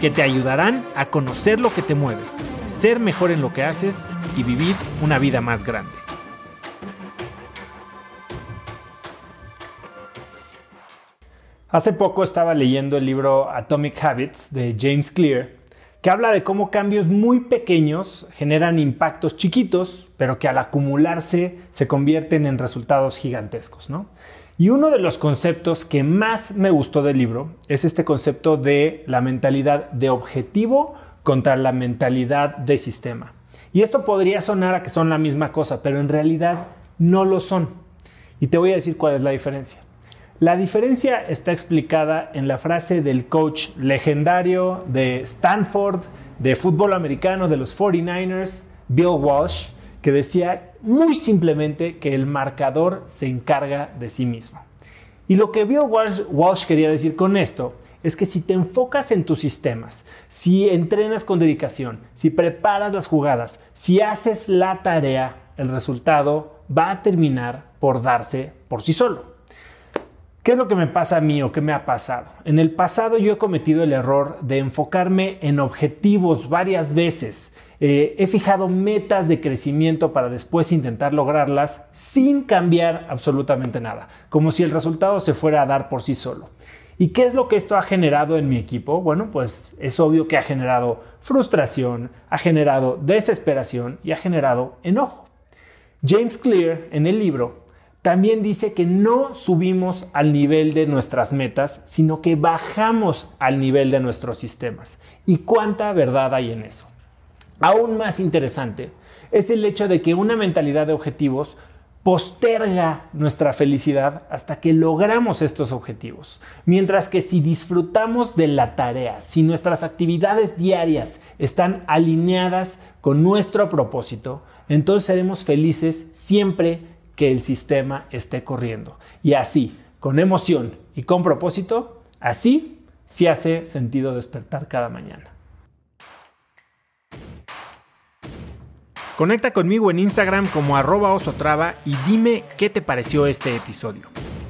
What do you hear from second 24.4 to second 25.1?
Y uno de